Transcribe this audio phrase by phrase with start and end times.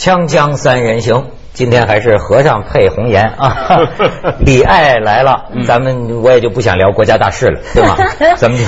[0.00, 3.80] 锵锵三人行，今天还是和尚配红颜啊！
[4.40, 7.98] 李艾来了，咱们我也就不想聊国家大事了，对吧？
[8.38, 8.64] 咱们就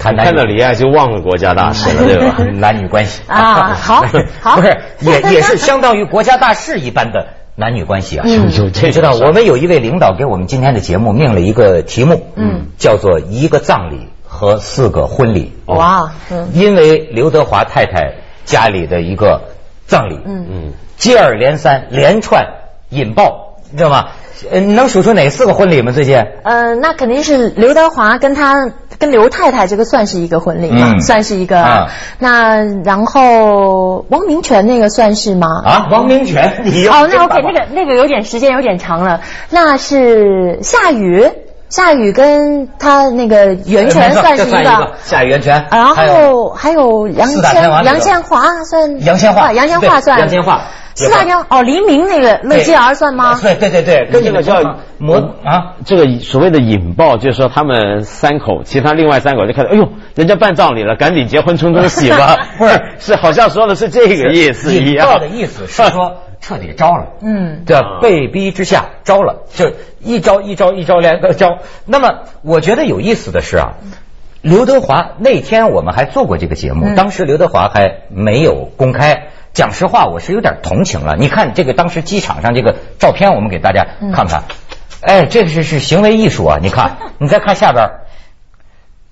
[0.00, 2.36] 谈谈看到李艾就忘了国家大事了， 对吧？
[2.54, 4.04] 男女关系啊好
[4.40, 8.24] 好不是也也是相当于国家大事一般的男女关系啊。
[8.26, 15.52] 你知道，我们有一位领导给我们今天的节目命了一个题目，嗯，叫做一个葬礼和四个婚礼。
[15.66, 18.14] 哇，嗯因为刘德华太太
[18.44, 19.42] 家里的一个
[19.86, 22.46] 葬礼，嗯嗯，接二连三，连串
[22.90, 24.08] 引爆，你知道吗？
[24.50, 25.92] 呃，你能数出哪四个婚礼吗？
[25.92, 26.16] 最近？
[26.42, 31.60] 呃，那肯定是刘德华跟他跟刘太太这个算是一个婚礼嘛，嗯算是一个。
[31.60, 35.46] 啊那然后汪明荃那个算是吗？
[35.64, 39.20] 啊，王明荃，你哦，那 OK，那个那个有点时间有点长了。
[39.50, 41.28] 那是夏雨，
[41.72, 44.92] 夏雨跟他那个袁泉算是一个。
[45.02, 50.60] 夏雨袁泉，然后还有杨千杨千华算杨千嬅啊杨千对嬅算杨千华
[50.94, 53.38] 四大天哦黎明那个乐基儿算吗？
[53.40, 62.36] 对对对对，跟这个叫魔啊，这个所谓的引爆，就是说他们三口，其他另外三口就开始，哎呦，人家办葬礼了，赶紧结婚冲冲喜吧。
[62.58, 65.06] 不是，是好像说的是这个意思一样。
[65.06, 67.06] 引爆的意思是说彻底招了。
[67.22, 68.00] 嗯，对吧？
[68.02, 71.58] 被逼之下招了，就一招一招一招连个招。
[71.86, 73.72] 那么我觉得有意思的是啊，
[74.42, 79.28] 刘德华那天我们还做过这个节目，嗯当时刘德华还没有公开。
[79.54, 81.14] 讲实话，我是有点同情了。
[81.18, 84.44] 你看这个当时机场上这个照片，我们给大家看看。
[85.02, 86.58] 哎，这是是行为艺术啊！
[86.62, 88.06] 你看， 你再看下边儿。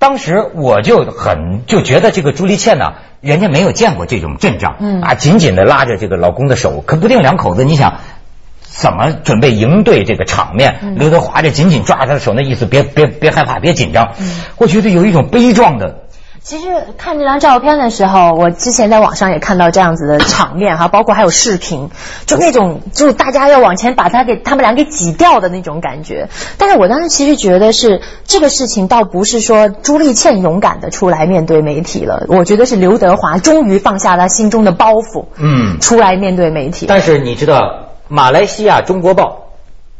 [0.00, 7.98] 当时我就很就觉得这个朱丽倩呢，人家没有见过这种阵仗，嗯啊，紧紧的拉着这个老公的手，可不定两口子，你想
[8.62, 10.96] 怎么准备应对这个场面？
[10.96, 14.14] 刘德华这紧紧抓着他的手，那意思别别别害怕，别紧张。
[14.56, 16.04] 我觉得有一种悲壮的，
[16.42, 21.90] 其实看这张照片的时候，我之前在网上也看到这样子的场面哈，包括还有视频，
[22.26, 26.28] 就那种就大家要往前把他给他们俩给挤掉的那种感觉。
[26.56, 36.86] 但是我当时其实觉得是这个事情倒不是说朱丽倩勇敢的出来面对媒体了，我觉得是刘德华终于放下他心中的包袱，嗯出来面对媒体。
[36.88, 39.50] 但是你知道，马来西亚《中国报》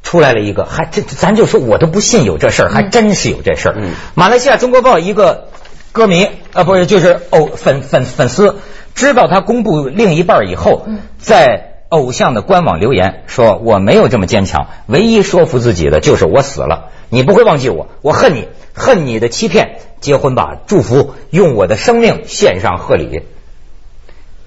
[0.08, 3.74] 出来了一个，还这咱就说我都不信有这事儿，还真是有这事儿。
[3.76, 5.48] 嗯马来西亚《中国报》一个
[5.92, 8.56] 歌迷啊，不是就是偶粉粉粉丝，
[8.94, 10.86] 知道他公布另一半以后，
[11.18, 23.22] 在偶像的官网留言说我没有这么坚强，唯一说服自己的就是我死了，你不会忘记我，我恨你，恨你的欺骗，结婚吧，祝福，用我的生命献上贺礼。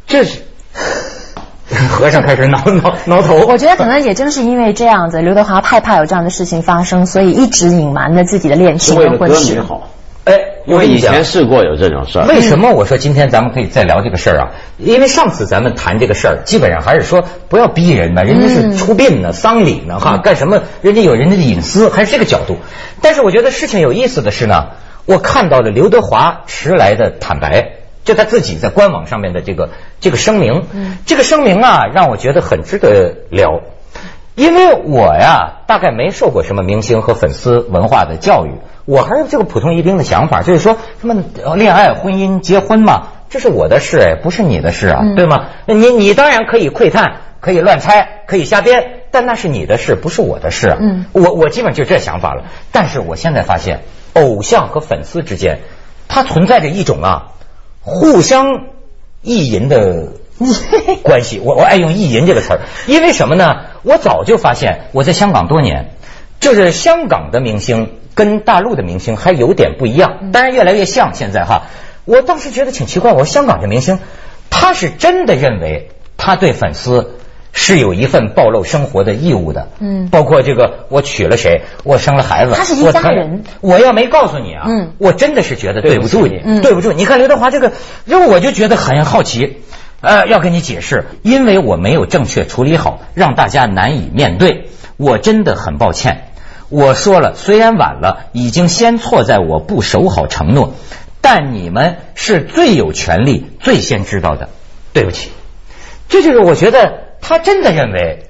[0.07, 0.39] 这是
[1.89, 3.45] 和尚开始挠 挠挠头。
[3.47, 9.55] 我觉得可能也正是因为这样子，刘德华害怕有这样的事情发生，所以一直隐瞒着自己的恋情是为了歌跟婚事。
[9.55, 9.89] 迷好，
[10.25, 10.33] 哎，
[10.65, 12.25] 因为以我跟你讲前试过有这种事儿。
[12.27, 14.51] 为什么我说今天咱们可以再聊这个事儿啊？
[14.77, 20.63] 因为上次咱们谈这个事儿，基本上还是说不要逼人呢，人家是出殡呢、丧礼呢，哈，干什么？
[20.81, 22.57] 人家有人家的隐私，还是这个角度。
[23.01, 24.67] 但是我觉得事情有意思的是呢，
[25.05, 27.79] 我看到了刘德华迟来的坦白。
[28.05, 29.69] 就他自己在官网上面的这个
[30.01, 30.63] 这个声明，
[31.05, 33.61] 这个声明啊，让我觉得很值得聊。
[34.35, 45.45] 因为我呀，大概没受过什么明星和粉丝文化的教育，我还是这个普通一兵的想法，就是说什么呃恋爱、婚姻、结婚嘛，这是我的事哎，不是你的事啊，对吗？
[45.65, 50.77] 那你你当然可以窥探，可以乱猜，可以瞎编，但那是你的事，不是我的事啊。
[50.81, 52.43] 嗯我我基本就这想法了。
[52.71, 53.81] 但是我现在发现，
[54.13, 55.59] 偶像和粉丝之间，
[56.07, 57.31] 它存在着一种啊，
[57.81, 58.65] 互相
[59.21, 60.09] 意淫的
[61.03, 61.39] 关系。
[61.39, 63.61] 我我爱用意淫这个词儿，因为什么呢？
[63.83, 65.91] 我早就发现，我在香港多年，
[66.43, 71.13] 就是香港的明星跟大陆的明星还有点不一样，当然越来越像。
[71.13, 71.63] 现在哈，
[72.05, 73.99] 我当时觉得挺奇怪，我说香港这明星，
[74.49, 77.15] 他是真的认为他对粉丝。
[77.55, 86.91] 是有一份暴露生活的义务的，嗯包括这个我娶了谁，我生了孩子，他是一家人我要没告诉你啊，嗯我真的是觉得对不住你，嗯对不住。
[86.93, 87.71] 你看刘德华这个，
[88.05, 89.57] 因为我就觉得很好奇，
[90.01, 96.32] 呃，要跟你解释，因为我没有正确处理好，让大家难以面对，我真的很抱歉。
[96.73, 100.73] 我说了，虽然晚了，已经先错在我不守好承诺，
[101.21, 104.49] 但你们是最有权利、最先知道的，
[104.91, 105.29] 对不起。
[106.09, 108.25] 这就是我觉得他真的认为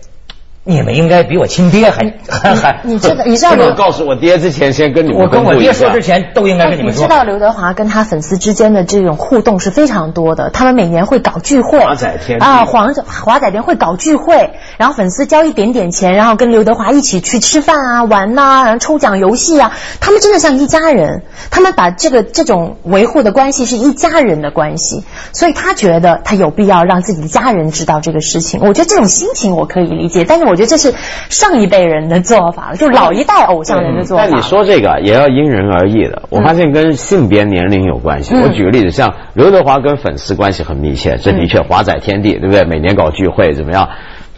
[0.66, 2.80] 你们应该比我亲爹还还还。
[2.84, 7.04] 你知道你知道这个刘告诉我爹之前，先跟你们我跟我爹说之前都应该跟你们说。
[7.04, 28.62] 知道刘德华跟他粉丝之间的这种互动是非常多的，他们每年会搞聚会，华仔天啊，黄华仔天会搞聚会，然后粉丝交一点点钱，然后跟刘德华一起去吃饭啊、玩呐、然后抽奖游戏啊，他们真的像一家人，他们把这个这种维护的关系是一家人的关系，所以他觉得他有必要让自己的家人知道这个事情。
[28.62, 30.94] 我觉得这种心情我可以理解，但是我觉得这是
[31.30, 34.30] 上一辈人的做法了，就老一代偶像人的做法了。
[34.30, 38.36] 但你说这个也要因人而异的，我发现跟性别年龄有关系。
[38.36, 42.66] 嗯我举个例子，像刘德华跟粉丝关系很密切，这的确华仔天地，对不对？
[42.66, 43.90] 每年搞聚会怎么样？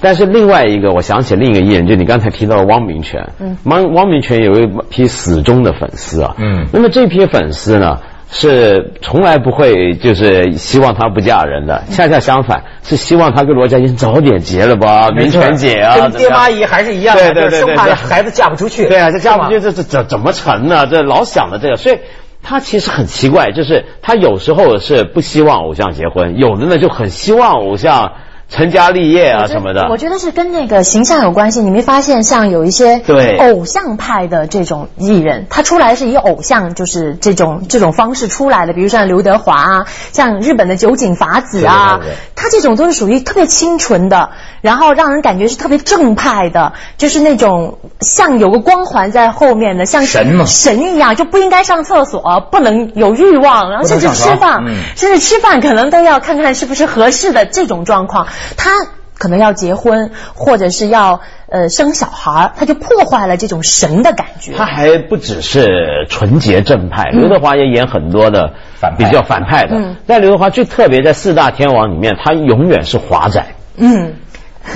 [0.01, 7.99] 但是另外一个，我想起另一个艺人，就你刚才提到的汪明荃，嗯，汪汪明荃有一批死忠的粉丝啊，嗯那么这批粉丝呢？
[8.31, 18.87] 是从来不会就是希望她不嫁人的，恰恰相反，是希望她跟罗家英早点结了吧，明荃姐啊，跟爹妈姨还是一样的，对对对就是生怕孩子嫁不出去。
[18.87, 20.87] 对啊，这嫁不出去，这这怎怎么成呢？
[20.87, 21.99] 这老想着这个，所以
[22.41, 28.13] 他其实很奇怪，就是他有时候是不希望偶像结婚，有的呢就很希望偶像
[28.55, 29.87] 成家立业啊什么的。
[29.89, 31.61] 我觉得是跟那个形象有关系。
[31.61, 33.37] 你没发现，像有一些对。
[33.37, 42.13] 偶像派的这种艺人，他出来是以偶像就是这种这种方式出来的，比如像刘德华啊，像日本的酒井法子啊对对对。
[42.13, 44.29] 对，他这种都是属于特别清纯的，
[44.61, 50.45] 然后让人感觉是特别正派的，就是那种像有个光环在后面的，像神嘛。
[50.45, 52.21] 神一样，就不应该上厕所，
[52.51, 54.75] 不能有欲望，然后甚至吃饭，嗯。
[54.95, 58.27] 甚至吃饭可能都要看看是不是合适的这种状况，
[58.57, 58.71] 他
[59.17, 64.53] 可能要结婚，或者是要呃生小孩儿，他就破坏了这种神的感觉。
[64.57, 68.53] 他还不只是纯洁正派，刘德华也演很多的
[68.97, 69.95] 比较反派的嗯。
[70.05, 73.45] 但刘德华最特别在四大天王里面，他永远是华仔。
[73.77, 74.15] 嗯，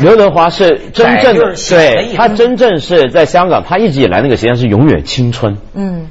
[0.01, 5.57] 刘德华是真正对他真正是在香港，他一直以来那个形象是永远青春。
[5.73, 6.07] 嗯，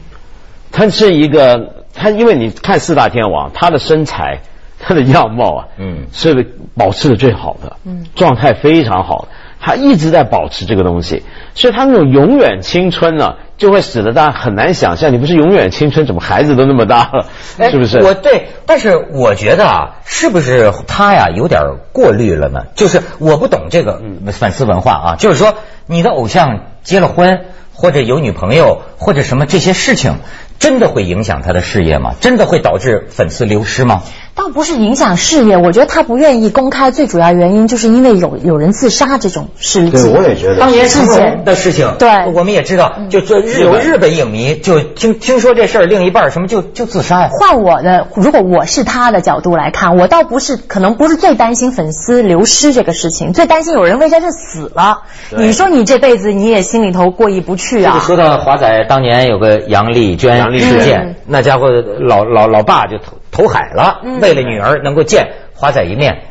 [0.71, 4.41] 他是一个，他因为你看四大天王，他的身材、
[4.81, 9.29] 他的样貌啊，嗯是保持的最好的，嗯，状态非常好，
[9.61, 17.27] 他一直在保持这个东西，所以他那种永远青春呢、就会使得大家很难想象，你不是永远青春，怎么孩子都那么大了，
[17.59, 17.99] 哎是不是？
[18.03, 21.61] 我对，但是我觉得啊，是不是他呀有点
[21.93, 22.67] 过滤了呢？
[22.77, 24.01] 就是我不懂这个
[24.33, 25.55] 粉丝文化啊，就是说
[25.87, 30.19] 你的偶像结了婚，或者有女朋友，或者什么这些事情，
[30.61, 32.15] 真的会影响他的事业吗？
[32.21, 34.03] 真的会导致粉丝流失吗？
[34.39, 39.91] 倒不是影响事业，我觉得他不愿意公开，最主要原因就是因为有有人自杀这种事情。
[39.91, 40.39] 对，我也。
[40.39, 47.31] 觉得当年成龙事件的事情，对我们也知道，就这日日本有日本影迷就听听说这事儿，另一半儿什么就就自杀呀。
[47.33, 55.03] 换我的，如果我是他的角度来看，我倒不是，可能不是最担心粉丝流失这个事情，最担心有人为这事死了。
[55.37, 58.05] 你说你这辈子你也心里头过意不去啊这个。
[58.07, 61.67] 说到华仔当年有个杨丽娟杨丽事件，嗯那家伙
[61.99, 66.23] 老老老爸就投投海了，嗯为了女儿能够见华仔一面。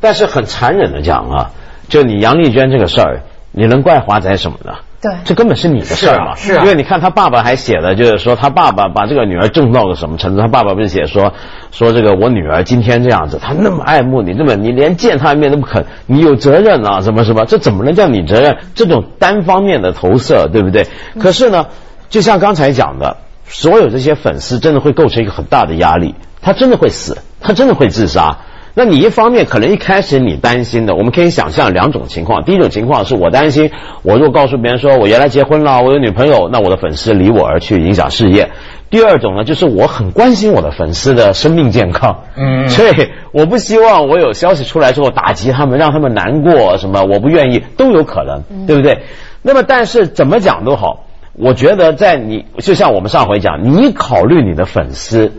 [0.00, 1.50] 但是很残忍的讲啊，
[1.88, 3.20] 就你杨丽娟这个事儿，
[3.52, 4.72] 你能怪华仔什么呢？
[5.02, 6.34] 对这根本是你的事儿嘛。
[6.36, 10.42] 是啊是啊因为你看他爸爸还写了，就是说他爸爸把这个女儿重到了什么程度？
[10.42, 11.32] 他爸爸不是写说
[11.70, 17.46] 说这个我女儿今天这样子，她那么爱慕你，那么你连见她一面都不肯，你有责任啊，什么什么？
[17.46, 18.58] 这怎么能叫你责任？
[18.74, 20.86] 这种单方面的投射，对不对？
[21.18, 21.66] 可是呢，
[22.10, 23.16] 就像刚才讲的，
[23.46, 28.38] 所有这些粉丝真的会构成一个很大的压力，他真的会死，他真的会自杀。
[28.72, 32.44] 那你一方面可能一开始你担心的，我们可以想象两种情况。
[32.44, 33.72] 第一种情况是我担心，
[34.02, 38.50] 我如果告诉别人说我原来结婚了，我有女朋友，那我的粉丝离我而去，影响事业。
[38.88, 49.02] 第二种呢，就是我很关心我的粉丝的生命健康，嗯所以我不希望我有消息出来之后打击他们，让他们难过，什么我不愿意都有可能，对不对？
[49.42, 55.32] 那么但是怎么讲都好，我觉得在你就像我们上回讲，你考虑你的粉丝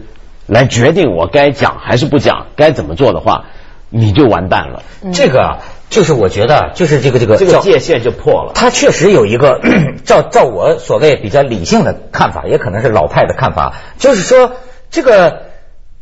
[0.52, 3.46] 来决定我该讲还是不讲，该怎么做的话，
[3.90, 5.58] 你就完蛋了，这个啊，
[5.90, 8.52] 就是我觉得就是这个这个这个界限就破了。
[8.54, 9.62] 他确实有一个
[10.04, 14.52] 照照我所谓比较理性的看法，也可能是老派的看法，就是说
[14.90, 15.44] 这个，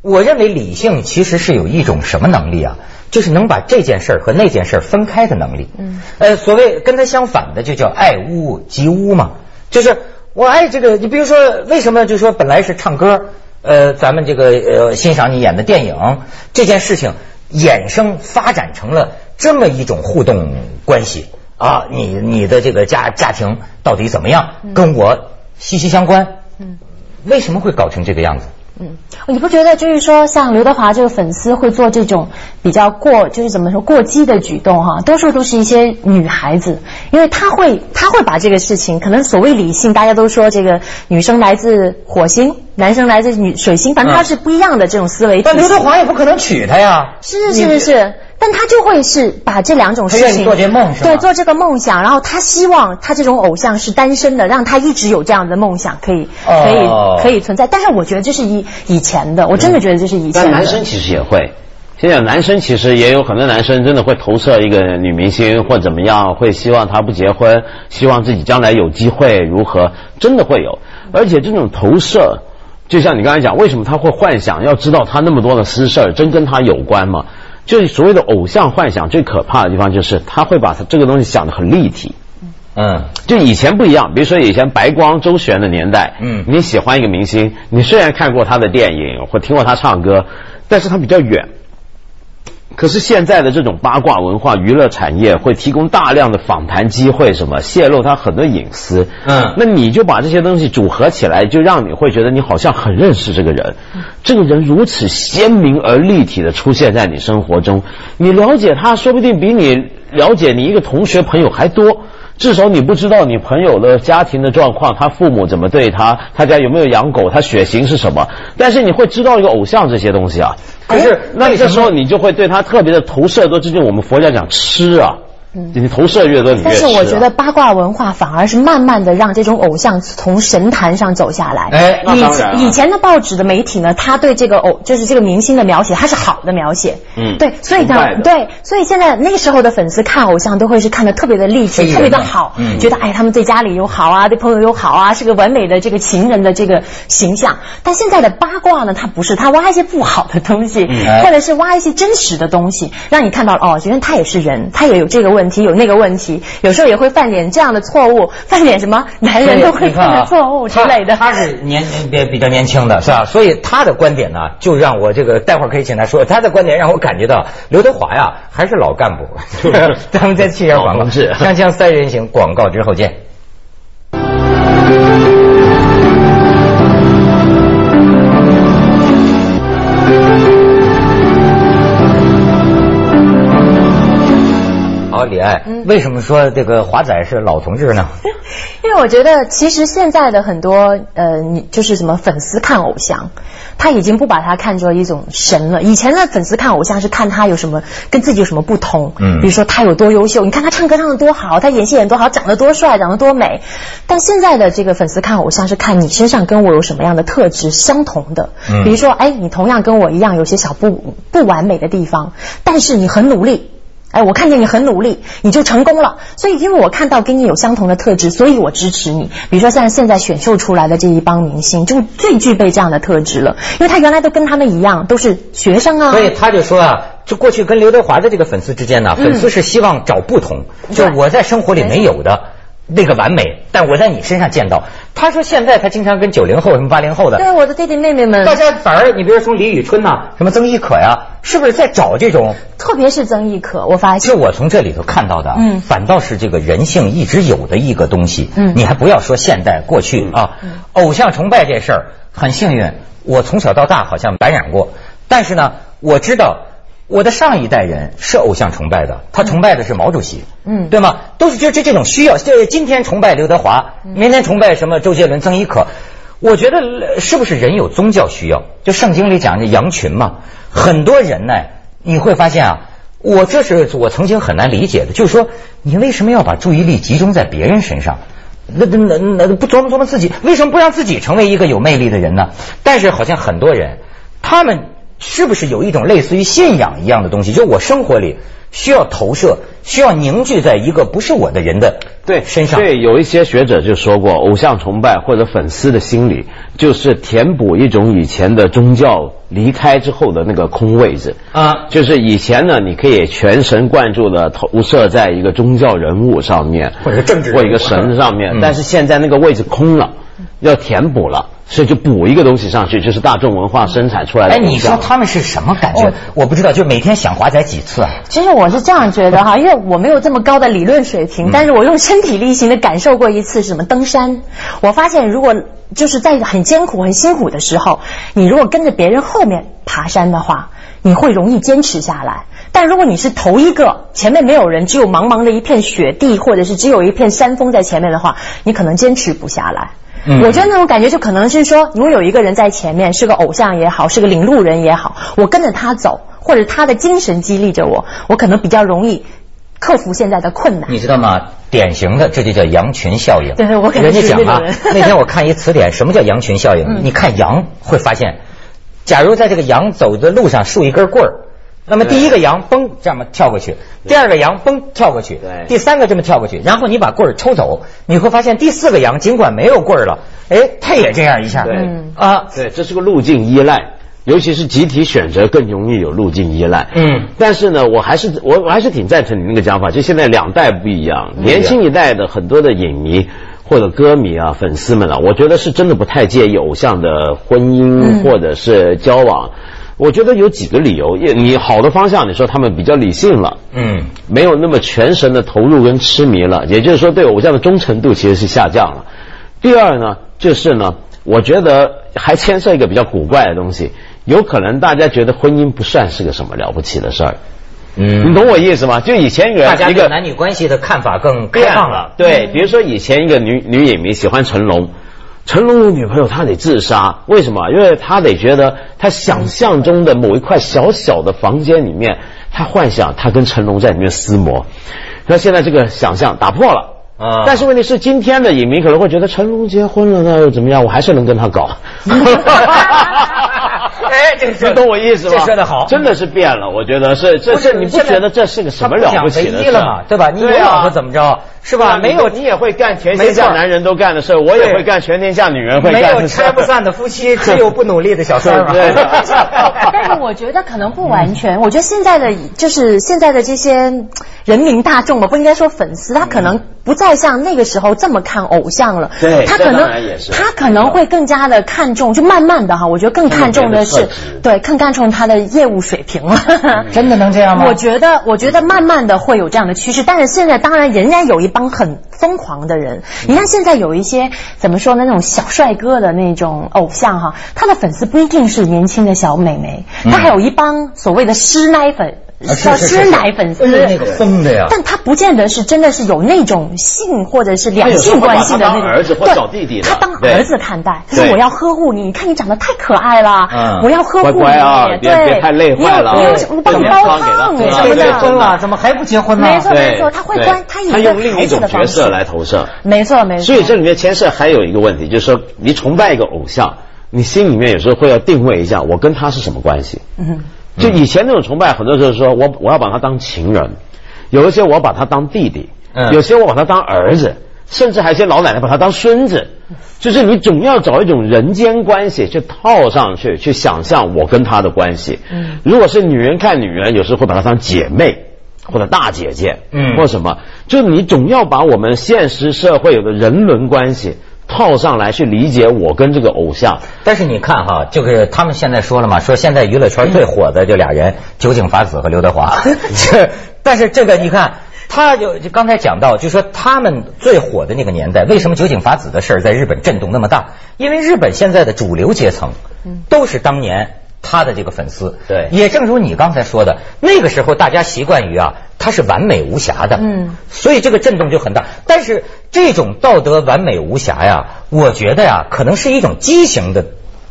[0.02, 2.78] 我认为理性其实是有一种什么能力啊？
[3.12, 5.70] 就是能把这件事儿和那件事儿分开的能力。
[5.78, 9.32] 嗯，呃，所谓跟他相反的就叫爱屋及乌嘛，
[9.70, 9.98] 就是
[10.34, 13.30] 我爱这个，你比如说为什么就说本来是唱歌，
[13.62, 16.20] 呃，咱们这个呃欣赏你演的电影
[16.54, 17.14] 这件事情
[17.52, 26.40] 衍生发展成了这么一种互动关系啊，你你的这个家家庭到底怎么样，跟我息息相关。
[26.58, 26.80] 嗯，
[27.26, 28.46] 为什么会搞成这个样子？
[28.82, 32.30] 嗯，你不觉得就是说，像刘德华这个粉丝会做这种
[32.64, 35.02] 比较过，就是怎么说过激的举动哈？
[35.02, 36.80] 多数都是一些女孩子，
[37.12, 45.44] 因为他会他会把这个事情，可能所谓理性，大家都说这个女生来自火星，男生来自女水星，反正他是不一样的这种思维嗯。
[45.44, 47.16] 但刘德华也不可能娶她呀。
[47.22, 48.14] 是是是是。
[48.40, 57.68] 但他就会是把这两种事情做这梦对做这个梦想，然后他希望他这种偶像是单身的，让他一直有这样的梦想可以可以可以存在。
[57.68, 60.50] 但是我觉得这是以以前的，我真的觉得这是以前的。
[60.50, 61.52] 但男生其实也会，
[61.98, 70.80] 现在男生其实也有很多男生真的会投射一个女明星或怎么样，会希望她不结婚，希望自己将来有机会如何，真的会有。
[71.12, 72.40] 而且这种投射，
[72.88, 77.26] 就像你刚才讲，为什么他会幻想要知道他那么多的私事儿，真跟他有关吗？
[77.70, 82.16] 就是所谓的偶像幻想，最可怕的地方就是他会把他这个东西想得很立体。
[82.74, 90.26] 嗯，就以前不一样，比如说以前白光周旋的年代，嗯，你喜欢一个明星，你虽然看过他的电影或听过他唱歌，
[90.68, 91.50] 但是他比较远。
[92.76, 99.08] 可是现在的这种八卦文化娱乐产业会提供大量的访谈机会，什么泄露他很多隐私。
[99.26, 103.76] 嗯，那你就把这些东西组合起来，就让你会觉得你好像很认识这个人。
[104.24, 107.84] 这个人如此鲜明而立体的出现在你生活中，
[108.18, 112.04] 你了解他，说不定比你了解你一个同学朋友还多。
[112.40, 118.30] 至少你不知道你朋友的家庭的状况，他父母怎么对他，他家有没有养狗，他血型是什么。
[118.58, 120.56] 但是你会知道一个偶像这些东西啊。
[120.88, 125.18] 可是那这时候你就会对他特别的投射，多，这就我们佛教讲吃啊。
[125.52, 131.70] 你投射越多，你越但是我觉得八卦文化反而是慢慢的让这种偶像从神坛上走下来。
[131.72, 132.04] 哎，
[132.54, 137.00] 以以前的报纸的媒体呢，他对这个偶就是这个明星的描写，他是好的描写。
[137.18, 147.58] 嗯，对，所以呢，对，所以现在那个时候的粉丝看偶像都会是看的特别的励志，特别的好，觉得哎他们对家里又好啊，对朋友又好啊，是个完美的这个情人的这个形象。
[147.82, 150.88] 但现在的八卦呢，他不是，他挖一些不好的东西，
[151.24, 155.39] 或者是挖一些真实的东西，让你看到哦，原来他也是人，他也有这个问。
[155.40, 161.16] 问题有那个问题，有时候也会犯点这样的错误，犯点什么男人都会犯的错误之类的。
[161.16, 161.82] 他是年
[162.12, 163.24] 比比较年轻的，是吧？
[163.24, 166.26] 所以他的观点呢，就让我这个待会儿可以请他说。
[166.26, 169.24] 他的观点让我感觉到刘德华呀，还是老干部。
[170.12, 173.29] 咱们再去一下广告，锵锵三人行广告之后见。
[185.30, 188.08] 李艾，为什么说这个华仔是老同志呢？
[188.84, 193.30] 因为我觉得，其实现在的很多呃，你就是什么粉丝看偶像，
[193.78, 195.84] 他已经不把他看作一种神了。
[195.84, 203.62] 以前的粉丝看偶像是看他有什么跟自己有什么不同，嗯，比如说他有多优秀，你看他唱歌唱的多好，他演戏演多好，长得多帅，长得多美。
[204.08, 212.34] 但现在的这个粉丝看偶像是看你身上跟我有什么样的特质相同的，嗯比如说，哎，你同样跟我一样有些小不不完美的地方，
[212.64, 213.70] 但是你很努力。
[214.12, 216.18] 哎，我看见你很努力，你就成功了。
[216.36, 219.30] 所以，因为我看到跟你有相同的特质，所以我支持你。
[219.52, 223.56] 比如说，像现在选秀出来的这一帮明星，就最具备这样的特质了。
[223.80, 226.12] 因为他原来都跟他们一样，都是学生啊。
[226.12, 232.42] 所以他就说啊，就过去跟刘德华的这个粉丝之间呢，粉丝是希望找不同，就我在生活里没有的。
[232.90, 234.84] 那个完美，但我在你身上见到。
[235.16, 242.56] 他说现在他经常跟九零后什么八零后的，对我的弟弟妹妹们，大家反而你比如从李宇春呐，什么曾轶可呀，是不是在找这种？
[242.78, 244.32] 特别是曾轶可，我发现。
[244.32, 248.50] 就我从这里头看到的，嗯，反倒是这个人性一直有的一个东西。
[248.56, 250.58] 嗯，你还不要说现代过去啊，
[250.94, 252.94] 偶像崇拜这事儿很幸运，
[253.24, 254.94] 我从小到大好像感染过，
[255.28, 256.66] 但是呢，我知道。
[257.10, 261.18] 我的上一代人是偶像崇拜的，他崇拜的是毛主席，嗯，对吗？
[261.40, 265.88] 都是就这这种需要，就今天崇拜刘德华，明天崇拜什么周杰伦、曾轶可。
[266.40, 268.62] 我觉得是不是人有宗教需要？
[268.84, 271.54] 就圣经里讲的羊群嘛，很多人呢，
[272.04, 275.50] 你会发现啊，我这是我曾经很难理解的，就是说
[275.82, 278.20] 你为什么要把注意力集中在别人身上？
[278.68, 282.52] 那那那那不琢磨琢磨自己，为什么不让自己成为一个有魅力的人呢？
[282.84, 283.98] 但是好像很多人，
[284.44, 284.90] 他们。
[285.20, 287.52] 是不是有一种类似于信仰一样的东西？
[287.52, 288.38] 就我生活里
[288.72, 292.80] 需要投射，需要凝聚在一个不是我的人的对身上。
[292.80, 296.46] 对，有一些学者就说过，偶像崇拜或者粉丝的心理，
[296.78, 301.88] 就是填补一种以前的宗教离开之后的那个空位置啊。
[301.90, 310.12] 就是以前呢，你可以全神贯注的投射在一个宗教人物上面，或者政治或一个神上面，但是现在那个位置空了，
[310.60, 311.50] 要填补了。
[311.70, 316.12] 所以就补一个东西上去，就是大众文化生产出来的哎，你说他们是什么感觉？
[316.34, 318.10] 我不知道，就每天想华仔几次啊？
[318.28, 324.42] 其实我是这样觉得哈， 因为我没有这么高的理论水平，但是我用身体力行的感受过一次什么登山。
[324.82, 325.54] 我发现如果
[325.96, 328.00] 就是在很艰苦、很辛苦的时候，
[328.34, 330.72] 你如果跟着别人后面爬山的话，
[331.04, 332.46] 你会容易坚持下来。
[332.72, 339.92] 但如果你是头一个，前面没有人，只有茫茫的一片雪地，或者是只有一片山峰在前面的话，你可能坚持不下来。
[340.26, 349.26] 嗯我觉得那种感觉就可能是说，如果有一个人在前面，是个偶像也好，是个领路人也好，我跟着他走，或者他的精神激励着我，我可能比较容易
[349.80, 350.92] 克服现在的困难。
[350.92, 351.52] 你知道吗？
[351.72, 353.56] 典型的这就叫羊群效应。
[353.56, 354.62] 对对我可能人家讲啊
[354.94, 356.86] 那天我看一词典，什么叫羊群效应？
[356.86, 358.40] 嗯你看羊会发现，
[359.06, 361.46] 假如在这个羊走的路上竖一根棍儿。
[361.90, 363.76] 那么第一个羊嘣这么跳过去，
[364.08, 370.20] 第二个羊嘣跳过去，第三个这么跳过去，然后你把棍儿抽走，你会发现第四个羊尽管没有棍儿了，
[370.50, 371.66] 哎，它也这样一下，
[372.16, 373.94] 啊，对，这是个路径依赖，
[374.24, 376.88] 尤其是集体选择更容易有路径依赖。
[376.96, 383.28] 嗯但是呢，我还是我我还是挺赞成你那个讲法，就现在两代不一样，年轻一代的很多的影迷。
[383.72, 389.52] 或者歌迷啊、粉丝们啊，我觉得是真的不太介意偶像的婚姻嗯或者是交往。
[390.00, 399.06] 我觉得有几个理由，也你好的方向，你说他们比较理性了，嗯，没有那么全神的投入跟痴迷了，也就是说对偶像的忠诚度其实是下降了。
[399.62, 403.92] 第二呢，就是呢，我觉得还牵涉一个比较古怪的东西，
[404.24, 407.36] 有可能大家觉得婚姻不算是个什么了不起的事儿，
[407.98, 409.02] 嗯你懂我意思吗？
[409.02, 412.14] 就以前一个大家对男女关系的看法更开变放了。
[412.16, 414.92] 对，比如说以前一个女女影迷喜欢成龙，
[415.50, 417.72] 成龙的女朋友他得自杀，为什么？
[417.72, 422.20] 因为他得觉得他想象中的某一块小小的房间里面，
[422.52, 424.68] 他幻想他跟成龙在里面厮磨，
[425.26, 426.98] 那现在这个想象打破了。
[427.18, 430.84] 啊但是问题是，今天的影迷可能会觉得成龙结婚了，那又怎么样？
[430.86, 431.72] 我还是能跟他搞。
[434.10, 435.36] 哎这个 你懂我意思吗？
[435.38, 436.70] 这说的好真的是变了。
[436.70, 446.22] 我觉得是，这不是是你不觉得这是个什么了不起的事他不讲唯一了嘛对吧你有老婆怎么着是吧没有你也会干全天下男人都干的事儿，我也会干全天下女人会干的事没。
[446.22, 448.66] 有拆不散的夫妻， 只有不努力的小三儿。
[448.72, 449.06] 对 对
[449.92, 454.06] 但是我觉得可能不完全，我觉得现在的就是现在的这些
[454.46, 459.12] 人民大众嘛，不应该说粉丝，他可能不再像那个时候这么看偶像了。
[459.22, 459.88] 对他可能
[460.32, 464.10] 他可能会更加的看重，就慢慢的哈，我觉得更看重的是
[464.42, 466.36] 对，更看重他的业务水平了。
[466.92, 467.66] 真的能这样吗？
[467.68, 473.04] 我觉得，我觉得慢慢的会有这样的趋势，但是现在当然仍然有一帮很疯狂的人。
[473.28, 482.16] 你看现在有一些怎么说呢，那种小帅哥的那种偶像哈，他的粉丝不一定是年轻的小美眉，他还有一帮所谓的师奶粉。
[482.48, 483.04] 啊是叫是是。
[483.04, 484.68] 师奶粉丝，那个疯的呀。
[484.70, 493.80] 但他不见得是真的是有那种性或者是两性关系的那种，他当儿子或对小弟弟他当儿子看待，他说我要呵护你，你看你长得太可爱了，嗯。
[493.84, 496.16] 我要呵护你，乖乖啊对，别太累坏了。
[496.16, 499.48] 你有你有我帮你对煲健康给他汤对什么的，婚了，怎么还不结婚呢？
[499.48, 502.68] 没错没错，他会关，他以他用另一种的方式角色来投射。
[502.84, 506.78] 没错没错，所以这里面牵涉还有一个问题，就是说你崇拜一个偶像，
[507.10, 510.02] 你心里面有时候会要定位一下，我跟他是什么关系？
[510.18, 510.44] 嗯，
[510.80, 513.72] 就以前那种崇拜，很多时候说我我要把他当情人，
[514.30, 517.36] 有一些我要把他当弟弟，嗯有些我把他当儿子，
[517.68, 519.48] 甚至还有一些老奶奶把他当孙子，
[520.00, 525.20] 就是你总要找一种人间关系去套上去，去想象我跟他的关系。
[525.32, 528.26] 嗯如果是女人看女人，有时候会把她当姐妹。
[528.72, 530.38] 或者大姐姐，嗯或什么，
[530.68, 534.18] 就是你总要把我们现实社会有的人伦关系
[534.50, 536.82] 套上来，去理解我跟这个偶像。
[537.06, 542.58] 但是你看哈，就是他们现在说了嘛，说现在娱乐圈最火的就俩人，酒井法子和刘德华。
[543.12, 543.30] 这，
[543.64, 544.56] 但是这个你看，
[544.90, 550.50] 他就就刚才讲到，就说他们最火的那个年代，为什么酒井法子的事儿在日本震动那么大？
[550.76, 552.52] 因为日本现在的主流阶层
[553.08, 553.92] 都是当年。
[554.22, 561.66] 他的这个粉丝，对也正如你刚才说的，那个时候大家习惯于啊，他是完美无瑕的，嗯，所以这个震动就很大。
[561.86, 566.86] 但是这种道德完美无瑕呀，我觉得呀，可能是一种畸形的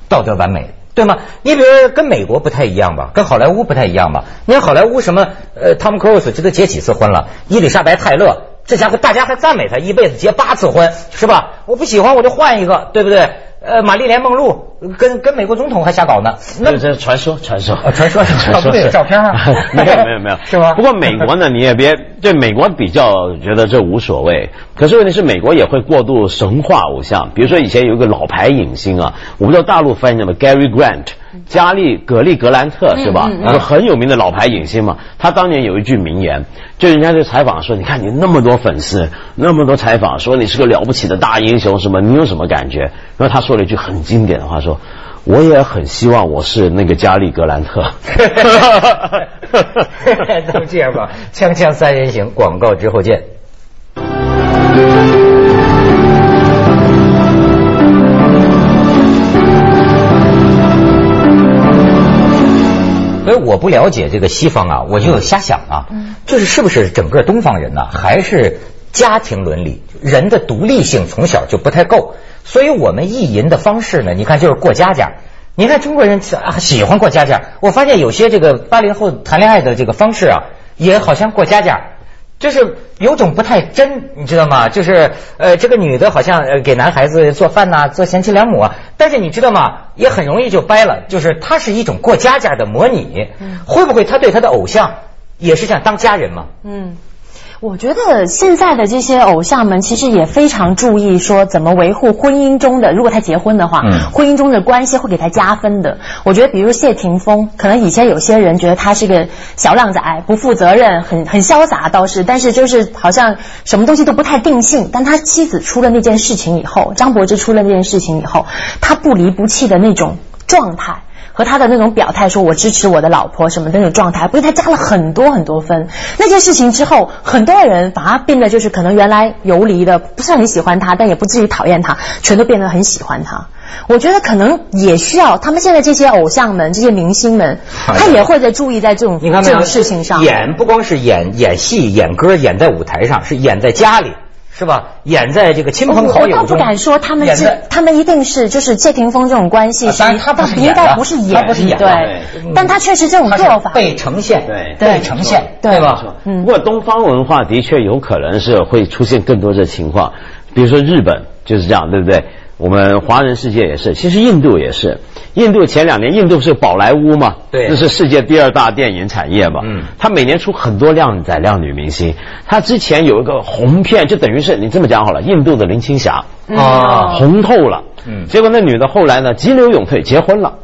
[0.09, 0.75] 道德完美。
[0.95, 1.19] 对吗？
[1.43, 4.25] 你比如说跟美国不太一样吧，跟好莱坞不太一样吧。
[4.47, 7.29] 你看好莱坞什么，呃，汤姆·克鲁斯这都结几次婚了？
[7.47, 11.51] 伊丽莎白·泰勒，这家伙大家还赞美他，一辈子结八次婚，是吧？
[11.67, 13.31] 我不喜欢我就换一个，对不对？
[13.61, 18.61] 呃，玛丽莲·梦露跟跟美国总统还瞎搞呢，那这是传说，传说，啊传说传说。
[18.71, 19.33] 不会有照片啊。
[19.73, 20.75] 没有没有没有， 是吗？
[20.75, 31.07] 不过美国呢，你也别对美国比较觉得这无所谓，可是问题是美国也会过度神化偶像，比如说以前有一个老牌影星啊，我不知道大陆翻译什么 Gary Grant。
[31.47, 33.29] 加利格利格兰特是吧？
[33.31, 34.97] 嗯一个很有名的老牌影星嘛。
[35.19, 36.47] 他当年有一句名言，
[36.79, 42.01] 就人家就采访说：“你看你那么多粉丝，那么多采访，说你是个了不起的大英雄，什么？
[42.01, 44.81] 你有什么感觉？”然后他说了一句很经典的话，说
[45.25, 47.85] ：“我也很希望我是那个加利格兰特。”
[50.47, 53.23] 咱们这样吧，锵锵三人行，广告之后见。
[63.29, 65.87] 所以我不了解这个西方啊，我就瞎想啊，
[66.25, 68.59] 就是是不是整个东方人呢、还是
[68.91, 75.13] 家庭伦理，人的独立性从小就不太够，所以我们意淫的方式呢，你看就是过家家。
[75.57, 80.45] 你看中国人啊喜欢过家家，我发现有些这个八零后谈恋爱的这个方式啊，
[80.79, 81.98] 也好像过家家。
[82.39, 84.69] 就是有种不太真，你知道吗？
[84.69, 89.87] 就是呃，这个女的好像呃给男孩子做饭呐、做贤妻良母啊，但是你知道吗？
[89.97, 93.29] 也很容易就掰了，就是她是一种过家家的模拟。
[93.67, 94.95] 会不会她对她的偶像
[95.39, 96.47] 也是像当家人嘛？
[96.63, 96.97] 嗯，
[97.61, 105.99] 我觉得现在的这些偶像们其实也非常注意说怎么维护婚姻中的，如果他结婚的话，嗯婚姻中的关系会给他加分的。
[106.23, 114.91] 我觉得，比如谢霆锋，可能以前有些人觉得他是个小浪仔，不负责任，很很潇洒倒是，但是就是好像什么东西都不太定性。
[114.93, 118.47] 但他妻子出了那件事情以后，张柏芝出了那件事情以后，
[118.81, 121.03] 他不离不弃的那种状态。
[121.39, 125.87] 和他的那种表态，说我支持我的老婆什么的那种状态，不是他加了很多很多分。
[126.19, 133.47] 那件事情之后，很多人反而变得就是可能原来游离的，不是很喜欢他，但也不至于讨厌他，全都变得很喜欢他。
[133.87, 140.25] 我觉得可能也需要他们现在这些偶像们、这些明星们，他也会在注意在这种这种事情上。
[140.25, 144.13] 演不光是演演戏、演歌、演在舞台上，是演在家里，
[144.59, 144.95] 是吧？
[145.05, 146.33] 演在这个亲朋好友中。
[146.33, 156.17] 我倒不敢说他们是，他们一定是就是谢霆锋这种关系是，啊当然他不是应该不是演，他不是演的对嗯，但他确实这种做法，被呈现，对被呈现，对对吧？
[156.25, 160.13] 嗯不过东方文化的确有可能是会出现更多的情况，
[160.55, 162.25] 比如说日本就是这样，对不对？
[162.59, 164.99] 我们华人世界也是，其实印度也是。
[165.35, 172.15] 印度前两年，印度是宝莱坞嘛，对这是世界第二大电影产业嘛，嗯他每年出很多靓仔靓女明星。
[172.45, 176.25] 他之前有一个红片，就等于是你这么讲好了，印度的林青霞，
[176.57, 177.85] 啊红透了。
[178.07, 180.55] 嗯结果那女的后来呢，急流勇退，结婚了。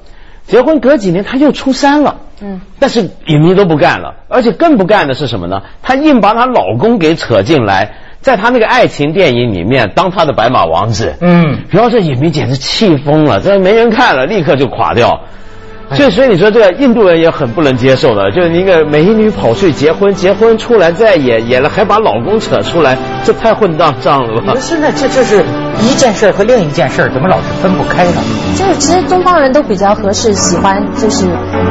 [0.46, 2.16] 结婚隔几年，她又出山了。
[2.42, 5.62] 嗯，但是影迷都不干了，而且更不干的是什么呢？
[5.82, 11.14] 她硬把她老公给扯进来，在他那个爱情电影里面当他的白马王子。
[11.20, 15.20] 嗯，然后这影迷简直气疯了，这没人看了，立刻就垮掉。
[15.90, 24.60] 哎所以，所以你说这个印度人也很不能接受的，就是一个美女跑去结婚，结婚出来再演，演了还把老公扯出来，这太混账账了吧你说？
[24.60, 25.44] 现在这这是
[25.82, 28.22] 一件事儿和另一件事儿，怎么老是分不开呢？
[28.56, 31.26] 就是其实东方人都比较合适，喜欢就是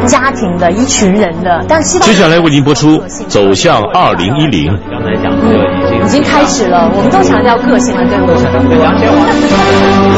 [0.05, 4.71] 家庭的一群人的，但西方接下来为您播出《走向二零一零》。
[4.91, 5.62] 刚才讲这个
[6.05, 10.03] 已经开始了，我们都强调个性了，对不对？